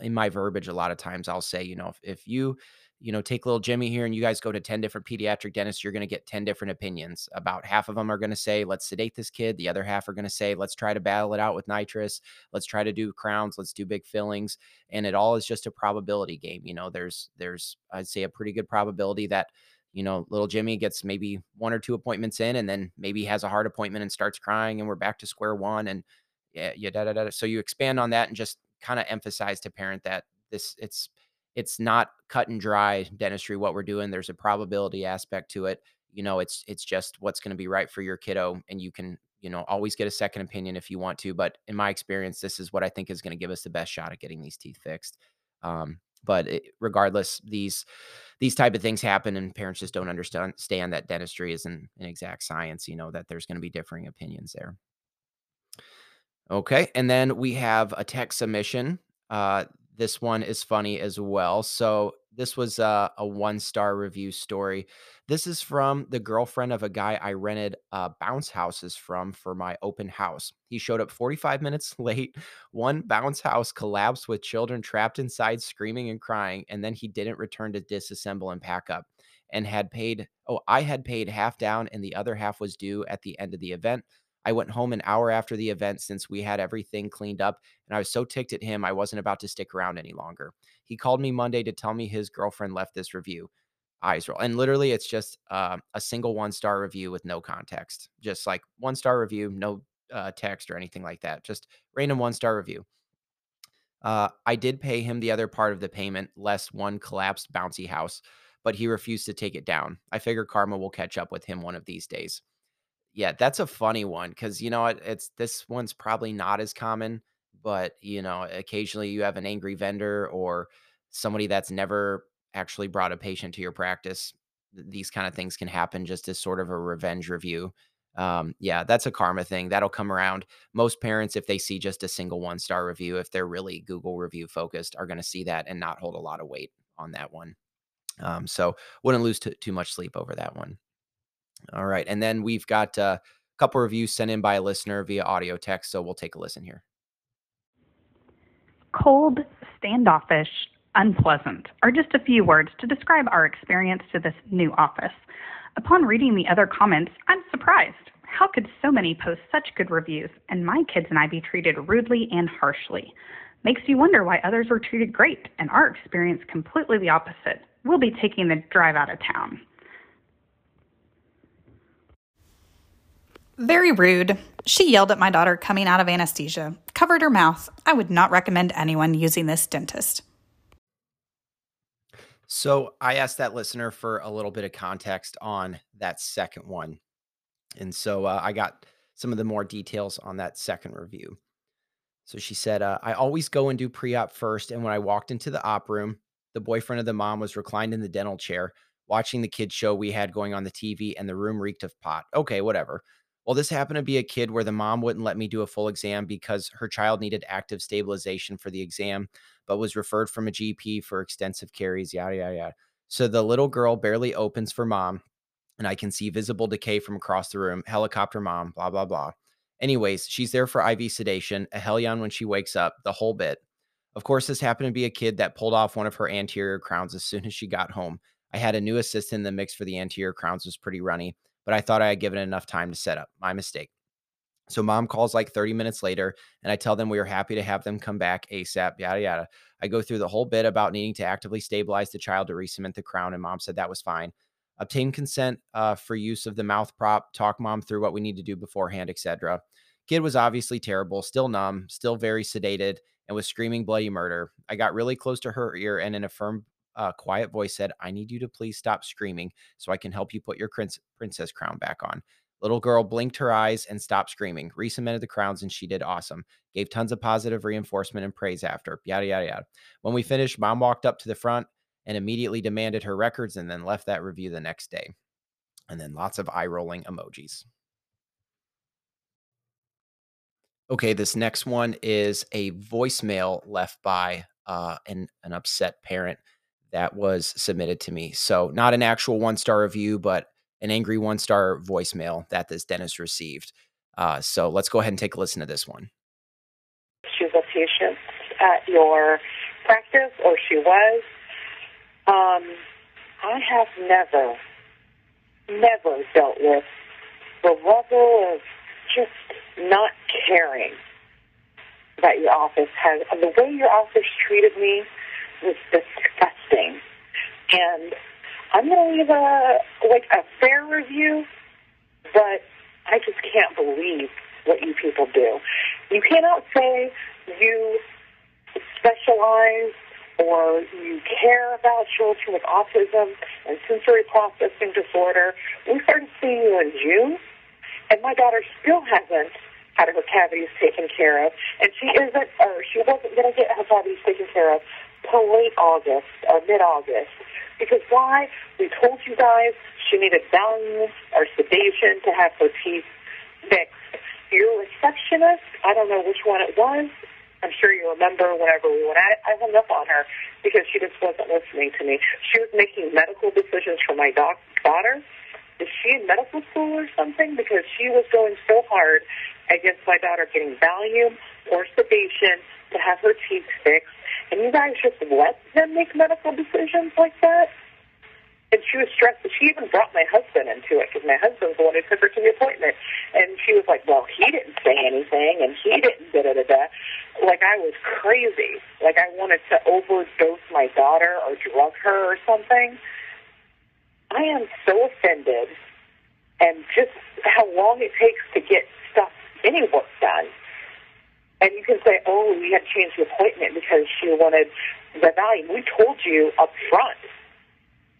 [0.00, 2.56] in my verbiage, a lot of times I'll say, you know, if, if you
[3.02, 5.82] you know, take little Jimmy here and you guys go to 10 different pediatric dentists,
[5.82, 7.28] you're going to get 10 different opinions.
[7.32, 9.56] About half of them are going to say, let's sedate this kid.
[9.56, 12.20] The other half are going to say, let's try to battle it out with nitrous.
[12.52, 13.56] Let's try to do crowns.
[13.58, 14.56] Let's do big fillings.
[14.90, 16.62] And it all is just a probability game.
[16.64, 19.48] You know, there's, there's, I'd say a pretty good probability that,
[19.92, 23.42] you know, little Jimmy gets maybe one or two appointments in and then maybe has
[23.42, 25.88] a heart appointment and starts crying and we're back to square one.
[25.88, 26.04] And,
[26.52, 27.30] yeah, yeah, da, da, da.
[27.30, 31.08] So you expand on that and just kind of emphasize to parent that this it's
[31.54, 34.10] it's not cut and dry dentistry what we're doing.
[34.10, 35.80] There's a probability aspect to it.
[36.12, 38.92] You know, it's it's just what's going to be right for your kiddo, and you
[38.92, 41.34] can you know always get a second opinion if you want to.
[41.34, 43.70] But in my experience, this is what I think is going to give us the
[43.70, 45.18] best shot at getting these teeth fixed.
[45.62, 47.84] Um, but it, regardless, these
[48.40, 52.42] these type of things happen, and parents just don't understand that dentistry isn't an exact
[52.44, 52.88] science.
[52.88, 54.76] You know that there's going to be differing opinions there.
[56.50, 56.88] Okay.
[56.94, 58.98] And then we have a text submission.
[59.30, 59.64] Uh,
[60.02, 61.62] this one is funny as well.
[61.62, 64.88] So this was a, a one star review story.
[65.28, 69.54] This is from the girlfriend of a guy I rented uh, bounce houses from for
[69.54, 70.52] my open house.
[70.66, 72.34] He showed up 45 minutes late.
[72.72, 77.38] One bounce house collapsed with children trapped inside, screaming and crying, and then he didn't
[77.38, 79.06] return to disassemble and pack up.
[79.52, 83.04] And had paid, oh, I had paid half down, and the other half was due
[83.04, 84.02] at the end of the event.
[84.44, 87.96] I went home an hour after the event since we had everything cleaned up, and
[87.96, 90.52] I was so ticked at him, I wasn't about to stick around any longer.
[90.84, 93.50] He called me Monday to tell me his girlfriend left this review.
[94.02, 94.38] Eyes roll.
[94.38, 98.08] And literally, it's just uh, a single one star review with no context.
[98.20, 101.44] Just like one star review, no uh, text or anything like that.
[101.44, 102.84] Just random one star review.
[104.02, 107.86] Uh, I did pay him the other part of the payment, less one collapsed bouncy
[107.86, 108.22] house,
[108.64, 109.98] but he refused to take it down.
[110.10, 112.42] I figure karma will catch up with him one of these days
[113.14, 115.00] yeah, that's a funny one because you know what?
[115.04, 117.22] it's this one's probably not as common,
[117.62, 120.68] but you know, occasionally you have an angry vendor or
[121.10, 124.32] somebody that's never actually brought a patient to your practice.
[124.74, 127.72] These kind of things can happen just as sort of a revenge review.
[128.16, 130.44] Um, yeah, that's a karma thing that'll come around.
[130.74, 134.16] Most parents, if they see just a single one star review, if they're really Google
[134.18, 137.12] review focused, are going to see that and not hold a lot of weight on
[137.12, 137.56] that one.
[138.20, 140.78] Um, so wouldn't lose t- too much sleep over that one.
[141.72, 142.04] All right.
[142.08, 145.56] And then we've got uh, a couple reviews sent in by a listener via audio
[145.56, 145.90] text.
[145.90, 146.82] So we'll take a listen here.
[148.92, 149.38] Cold,
[149.78, 150.48] standoffish,
[150.94, 155.12] unpleasant are just a few words to describe our experience to this new office.
[155.76, 157.96] Upon reading the other comments, I'm surprised.
[158.22, 161.76] How could so many post such good reviews and my kids and I be treated
[161.88, 163.12] rudely and harshly?
[163.64, 167.62] Makes you wonder why others were treated great and our experience completely the opposite.
[167.84, 169.60] We'll be taking the drive out of town.
[173.62, 174.36] Very rude.
[174.66, 177.68] She yelled at my daughter coming out of anesthesia, covered her mouth.
[177.86, 180.22] I would not recommend anyone using this dentist.
[182.48, 186.98] So I asked that listener for a little bit of context on that second one.
[187.78, 191.38] And so uh, I got some of the more details on that second review.
[192.24, 194.72] So she said, uh, I always go and do pre op first.
[194.72, 196.16] And when I walked into the op room,
[196.52, 198.72] the boyfriend of the mom was reclined in the dental chair,
[199.06, 201.98] watching the kids' show we had going on the TV, and the room reeked of
[202.00, 202.24] pot.
[202.34, 203.02] Okay, whatever.
[203.44, 205.66] Well, this happened to be a kid where the mom wouldn't let me do a
[205.66, 209.28] full exam because her child needed active stabilization for the exam,
[209.66, 212.74] but was referred from a GP for extensive caries, yada, yada, yada.
[213.08, 215.22] So the little girl barely opens for mom,
[215.78, 217.82] and I can see visible decay from across the room.
[217.84, 219.32] Helicopter mom, blah, blah, blah.
[219.80, 223.58] Anyways, she's there for IV sedation, a hellion when she wakes up, the whole bit.
[224.14, 226.78] Of course, this happened to be a kid that pulled off one of her anterior
[226.78, 228.20] crowns as soon as she got home.
[228.52, 231.34] I had a new assistant in the mix for the anterior crowns was pretty runny
[231.64, 233.28] but I thought I had given enough time to set up.
[233.40, 233.90] My mistake.
[234.68, 237.62] So mom calls like 30 minutes later, and I tell them we are happy to
[237.62, 239.48] have them come back ASAP, yada, yada.
[239.82, 242.94] I go through the whole bit about needing to actively stabilize the child to re-cement
[242.94, 244.32] the crown, and mom said that was fine.
[244.78, 248.36] Obtain consent uh, for use of the mouth prop, talk mom through what we need
[248.36, 249.60] to do beforehand, etc.
[250.08, 252.96] Kid was obviously terrible, still numb, still very sedated,
[253.28, 254.52] and was screaming bloody murder.
[254.68, 256.64] I got really close to her ear and in a firm
[256.96, 260.32] uh, quiet voice said, I need you to please stop screaming so I can help
[260.32, 260.70] you put your
[261.18, 262.22] princess crown back on.
[262.60, 266.44] Little girl blinked her eyes and stopped screaming, re-cemented the crowns, and she did awesome.
[266.74, 269.00] Gave tons of positive reinforcement and praise after.
[269.04, 269.66] Yada, yada, yada.
[270.02, 271.66] When we finished, mom walked up to the front
[272.06, 275.14] and immediately demanded her records and then left that review the next day.
[275.88, 277.64] And then lots of eye rolling emojis.
[280.88, 286.38] Okay, this next one is a voicemail left by uh, an, an upset parent
[286.92, 288.32] that was submitted to me.
[288.32, 290.46] So, not an actual one star review, but
[290.80, 293.72] an angry one star voicemail that this dentist received.
[294.16, 296.10] Uh, so, let's go ahead and take a listen to this one.
[297.38, 298.18] She's a patient
[298.60, 299.40] at your
[299.84, 301.22] practice, or she was.
[302.26, 302.62] Um,
[303.42, 304.56] I have never,
[305.68, 306.84] never dealt with
[307.62, 308.60] the level of
[309.14, 309.30] just
[309.78, 310.10] not
[310.46, 310.92] caring
[312.20, 313.22] that your office has.
[313.40, 315.02] The way your office treated me
[315.62, 317.00] was disgusting.
[317.72, 318.14] And
[318.72, 321.44] I'm going to leave a like a fair review,
[322.32, 322.62] but
[323.06, 324.28] I just can't believe
[324.64, 325.58] what you people do.
[326.10, 327.12] You cannot say
[327.60, 327.98] you
[328.98, 329.92] specialize
[330.38, 333.32] or you care about children with autism
[333.68, 335.54] and sensory processing disorder.
[335.86, 337.38] We started seeing you in June,
[338.10, 339.52] and my daughter still hasn't
[339.94, 343.68] had her cavities taken care of, and she isn't, or she wasn't going to get
[343.76, 344.80] her cavities taken care of
[345.30, 347.32] till late August or mid-August.
[347.78, 348.48] Because why?
[348.78, 349.74] We told you guys
[350.10, 353.04] she needed Valium or sedation to have her teeth
[353.68, 353.94] fixed.
[354.50, 357.08] Your receptionist, I don't know which one it was,
[357.62, 360.26] I'm sure you remember whenever we went at it, I hung up on her
[360.66, 362.18] because she just wasn't listening to me.
[362.50, 365.22] She was making medical decisions for my doc- daughter.
[365.78, 367.54] Is she in medical school or something?
[367.54, 369.22] Because she was going so hard
[369.70, 371.38] against my daughter getting Valium
[371.70, 372.58] or sedation
[372.92, 374.12] to have her teeth fixed.
[374.50, 377.70] And you guys just let them make medical decisions like that?
[378.72, 379.44] And she was stressed.
[379.44, 382.28] She even brought my husband into it because my husband's the one who took her
[382.28, 382.96] to the appointment.
[383.36, 386.88] And she was like, well, he didn't say anything and he didn't da-da-da-da.
[387.44, 388.80] Like I was crazy.
[389.04, 392.96] Like I wanted to overdose my daughter or drug her or something.
[394.32, 395.68] I am so offended
[396.60, 397.12] and just
[397.44, 399.32] how long it takes to get stuff,
[399.64, 400.48] any work done.
[401.62, 404.66] And you can say, oh, we had to change the appointment because she wanted
[405.14, 405.70] the Valium.
[405.70, 407.16] We told you up front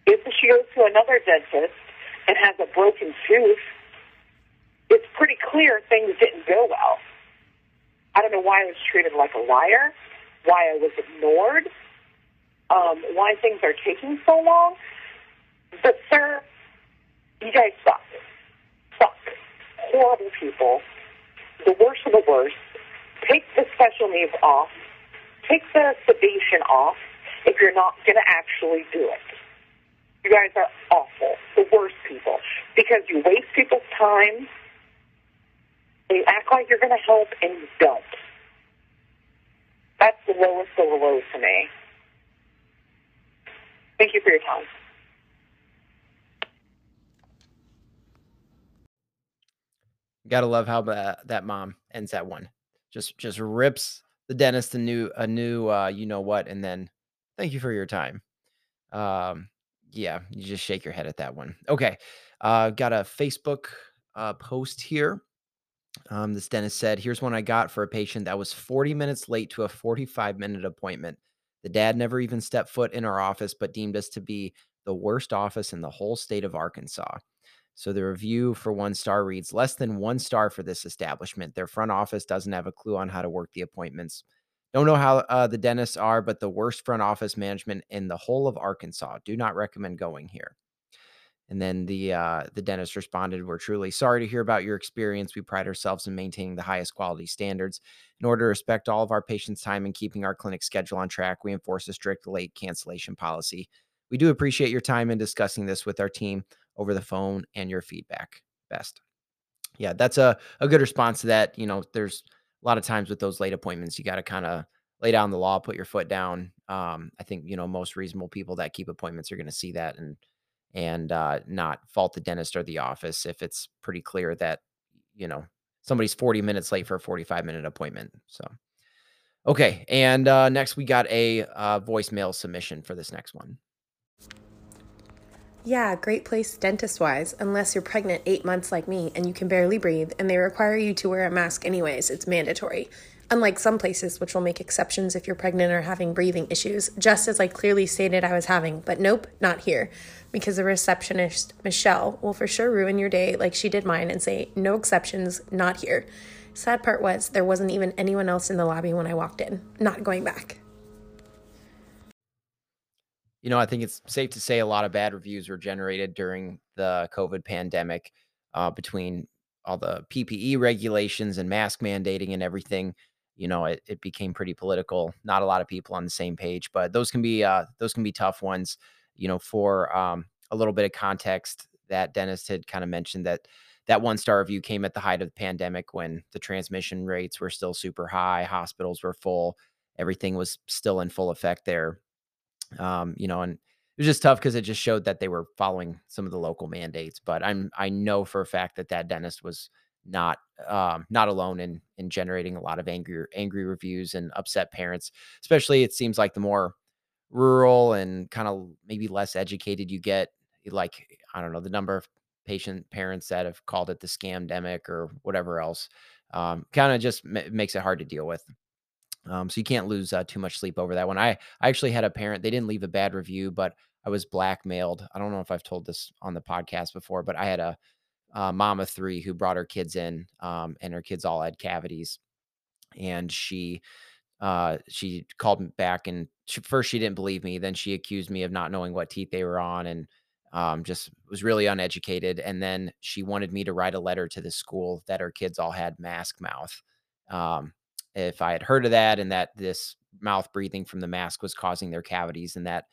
[0.06, 1.74] if she goes to another dentist
[2.28, 3.58] and has a broken tooth,
[4.90, 6.98] it's pretty clear things didn't go well.
[8.14, 9.94] I don't know why I was treated like a liar,
[10.44, 11.68] why I was ignored,
[12.70, 14.74] um, why things are taking so long.
[15.82, 16.42] But, sir,
[17.40, 18.02] you guys suck.
[18.98, 19.16] Suck.
[19.78, 20.80] Horrible people.
[21.64, 22.54] The worst of the worst.
[23.28, 24.68] Take the special needs off.
[25.48, 26.96] Take the sedation off
[27.46, 29.26] if you're not going to actually do it.
[30.24, 32.38] You guys are awful, the worst people,
[32.76, 34.46] because you waste people's time.
[36.10, 38.02] You act like you're going to help, and you don't.
[39.98, 41.68] That's the lowest of the lows to me.
[43.98, 44.64] Thank you for your time.
[50.28, 52.48] Gotta love how that, that mom ends that one.
[52.92, 56.88] Just just rips the dentist a new a new uh you know what and then
[57.36, 58.22] thank you for your time.
[58.92, 59.48] Um
[59.92, 61.54] yeah, you just shake your head at that one.
[61.68, 61.98] Okay.
[62.40, 63.66] Uh, got a Facebook
[64.14, 65.22] uh, post here.
[66.10, 69.28] Um, this dentist said, Here's one I got for a patient that was 40 minutes
[69.28, 71.18] late to a 45 minute appointment.
[71.62, 74.94] The dad never even stepped foot in our office, but deemed us to be the
[74.94, 77.18] worst office in the whole state of Arkansas.
[77.74, 81.54] So the review for one star reads less than one star for this establishment.
[81.54, 84.24] Their front office doesn't have a clue on how to work the appointments.
[84.74, 88.16] Don't know how uh, the dentists are, but the worst front office management in the
[88.16, 89.18] whole of Arkansas.
[89.24, 90.56] Do not recommend going here.
[91.48, 95.34] And then the uh, the dentist responded, "We're truly sorry to hear about your experience.
[95.34, 97.80] We pride ourselves in maintaining the highest quality standards.
[98.20, 101.10] In order to respect all of our patients' time and keeping our clinic schedule on
[101.10, 103.68] track, we enforce a strict late cancellation policy.
[104.10, 106.44] We do appreciate your time in discussing this with our team
[106.76, 108.42] over the phone and your feedback.
[108.70, 109.00] Best."
[109.78, 111.58] Yeah, that's a a good response to that.
[111.58, 112.22] You know, there's
[112.62, 114.64] a lot of times with those late appointments, you got to kind of
[115.00, 116.52] lay down the law, put your foot down.
[116.68, 119.72] Um, I think you know most reasonable people that keep appointments are going to see
[119.72, 120.16] that and
[120.74, 124.60] and uh, not fault the dentist or the office if it's pretty clear that
[125.14, 125.44] you know
[125.82, 128.10] somebody's 40 minutes late for a 45 minute appointment.
[128.28, 128.44] So,
[129.46, 133.58] okay, and uh, next we got a uh, voicemail submission for this next one.
[135.64, 139.46] Yeah, great place dentist wise, unless you're pregnant eight months like me and you can
[139.46, 142.10] barely breathe and they require you to wear a mask anyways.
[142.10, 142.90] It's mandatory.
[143.30, 147.28] Unlike some places, which will make exceptions if you're pregnant or having breathing issues, just
[147.28, 149.88] as I clearly stated I was having, but nope, not here.
[150.32, 154.20] Because the receptionist, Michelle, will for sure ruin your day like she did mine and
[154.20, 156.06] say, no exceptions, not here.
[156.54, 159.62] Sad part was, there wasn't even anyone else in the lobby when I walked in.
[159.78, 160.58] Not going back
[163.42, 166.14] you know, I think it's safe to say a lot of bad reviews were generated
[166.14, 168.12] during the COVID pandemic
[168.54, 169.26] uh, between
[169.64, 172.94] all the PPE regulations and mask mandating and everything.
[173.36, 175.12] You know, it, it became pretty political.
[175.24, 177.92] Not a lot of people on the same page, but those can be uh, those
[177.92, 178.78] can be tough ones.
[179.16, 183.26] You know, for um, a little bit of context, that Dennis had kind of mentioned
[183.26, 183.40] that
[183.88, 187.40] that one star review came at the height of the pandemic when the transmission rates
[187.40, 189.56] were still super high, hospitals were full,
[189.98, 191.98] everything was still in full effect there.
[192.78, 193.58] Um, you know, and it
[193.98, 196.66] was just tough because it just showed that they were following some of the local
[196.68, 197.20] mandates.
[197.20, 199.70] But I'm I know for a fact that that dentist was
[200.06, 204.72] not um, not alone in in generating a lot of angry angry reviews and upset
[204.72, 205.12] parents.
[205.42, 206.74] Especially, it seems like the more
[207.30, 210.28] rural and kind of maybe less educated you get,
[210.70, 212.08] like I don't know, the number of
[212.46, 215.88] patient parents that have called it the scam demic or whatever else.
[216.34, 218.44] Um, kind of just m- makes it hard to deal with.
[219.28, 221.18] Um, so you can't lose uh, too much sleep over that one.
[221.18, 222.42] I I actually had a parent.
[222.42, 225.06] They didn't leave a bad review, but I was blackmailed.
[225.14, 227.76] I don't know if I've told this on the podcast before, but I had a,
[228.34, 231.58] a mom of three who brought her kids in, um, and her kids all had
[231.58, 232.18] cavities,
[232.98, 233.82] and she
[234.40, 237.58] uh, she called me back and she, first she didn't believe me.
[237.58, 240.08] Then she accused me of not knowing what teeth they were on and
[240.52, 242.40] um, just was really uneducated.
[242.40, 245.60] And then she wanted me to write a letter to the school that her kids
[245.60, 246.82] all had mask mouth.
[247.30, 247.72] Um,
[248.14, 251.54] if I had heard of that and that this mouth breathing from the mask was
[251.54, 252.84] causing their cavities and that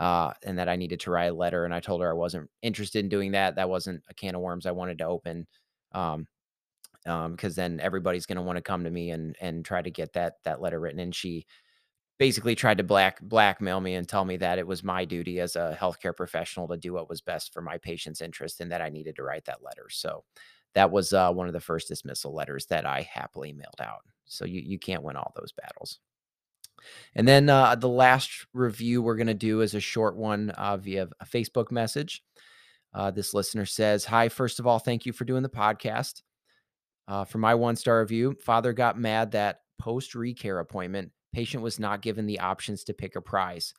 [0.00, 1.64] uh, and that I needed to write a letter.
[1.64, 3.56] And I told her I wasn't interested in doing that.
[3.56, 5.46] That wasn't a can of worms I wanted to open.
[5.92, 6.26] Um,
[7.06, 9.90] um, because then everybody's going to want to come to me and and try to
[9.90, 11.00] get that that letter written.
[11.00, 11.46] And she
[12.18, 15.56] basically tried to black blackmail me and tell me that it was my duty as
[15.56, 18.88] a healthcare professional to do what was best for my patient's interest and that I
[18.88, 19.88] needed to write that letter.
[19.90, 20.24] So
[20.74, 24.02] that was uh, one of the first dismissal letters that I happily mailed out.
[24.26, 26.00] So you you can't win all those battles.
[27.14, 30.76] And then uh, the last review we're going to do is a short one uh,
[30.76, 32.22] via a Facebook message.
[32.92, 36.22] Uh, this listener says, Hi, first of all, thank you for doing the podcast.
[37.08, 41.78] Uh, for my one star review, father got mad that post recare appointment, patient was
[41.78, 43.74] not given the options to pick a prize.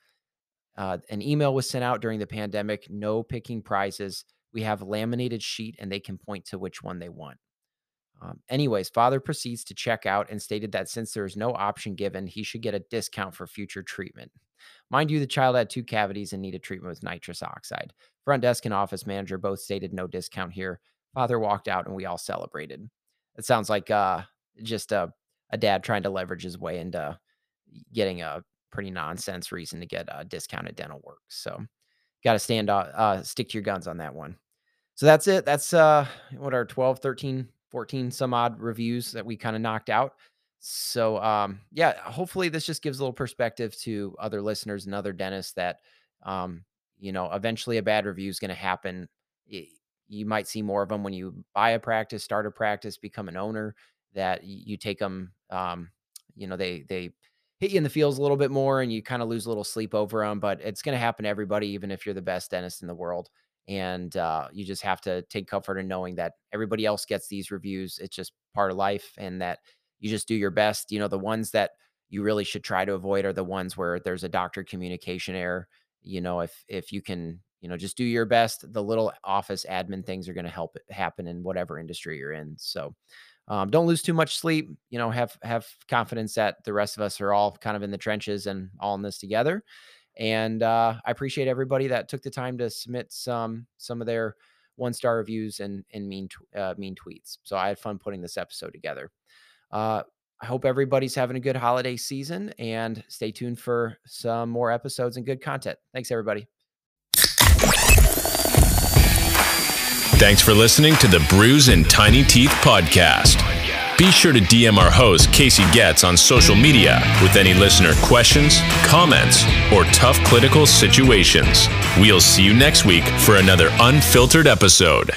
[0.77, 4.25] Uh, an email was sent out during the pandemic, no picking prizes.
[4.53, 7.37] We have laminated sheet and they can point to which one they want.
[8.25, 11.95] Um, anyways, father proceeds to check out and stated that since there is no option
[11.95, 14.31] given, he should get a discount for future treatment.
[14.89, 17.93] Mind you, the child had two cavities and needed treatment with nitrous oxide.
[18.23, 20.79] Front desk and office manager both stated no discount here.
[21.13, 22.89] Father walked out and we all celebrated.
[23.37, 24.21] It sounds like uh,
[24.63, 25.13] just a,
[25.51, 27.17] a dad trying to leverage his way into
[27.93, 31.21] getting a pretty nonsense reason to get uh, discounted dental work.
[31.27, 31.63] So,
[32.23, 34.35] got to stand uh, uh, stick to your guns on that one.
[34.95, 35.45] So that's it.
[35.45, 36.07] That's uh,
[36.37, 40.13] what our 12, 13, 14 some odd reviews that we kind of knocked out.
[40.61, 45.11] So um, yeah, hopefully this just gives a little perspective to other listeners and other
[45.11, 45.79] dentists that
[46.23, 46.63] um,
[46.97, 49.09] you know, eventually a bad review is going to happen.
[49.45, 53.27] You might see more of them when you buy a practice, start a practice, become
[53.27, 53.75] an owner.
[54.13, 55.89] That you take them, um,
[56.33, 57.09] you know, they they
[57.59, 59.49] hit you in the feels a little bit more, and you kind of lose a
[59.49, 60.39] little sleep over them.
[60.39, 62.95] But it's going to happen to everybody, even if you're the best dentist in the
[62.95, 63.29] world
[63.67, 67.51] and uh, you just have to take comfort in knowing that everybody else gets these
[67.51, 69.59] reviews it's just part of life and that
[69.99, 71.71] you just do your best you know the ones that
[72.09, 75.67] you really should try to avoid are the ones where there's a doctor communication error
[76.03, 79.65] you know if if you can you know just do your best the little office
[79.69, 82.93] admin things are going to help it happen in whatever industry you're in so
[83.47, 87.01] um, don't lose too much sleep you know have have confidence that the rest of
[87.01, 89.63] us are all kind of in the trenches and all in this together
[90.17, 94.35] and uh, I appreciate everybody that took the time to submit some some of their
[94.75, 97.37] one star reviews and and mean uh, mean tweets.
[97.43, 99.11] So I had fun putting this episode together.
[99.71, 100.03] Uh,
[100.41, 105.17] I hope everybody's having a good holiday season and stay tuned for some more episodes
[105.17, 105.79] and good content.
[105.93, 106.47] Thanks, everybody.
[110.17, 113.54] Thanks for listening to the Brews and Tiny Teeth podcast.
[113.97, 118.59] Be sure to DM our host, Casey Getz, on social media with any listener questions,
[118.83, 121.69] comments, or tough clinical situations.
[121.97, 125.11] We'll see you next week for another unfiltered episode.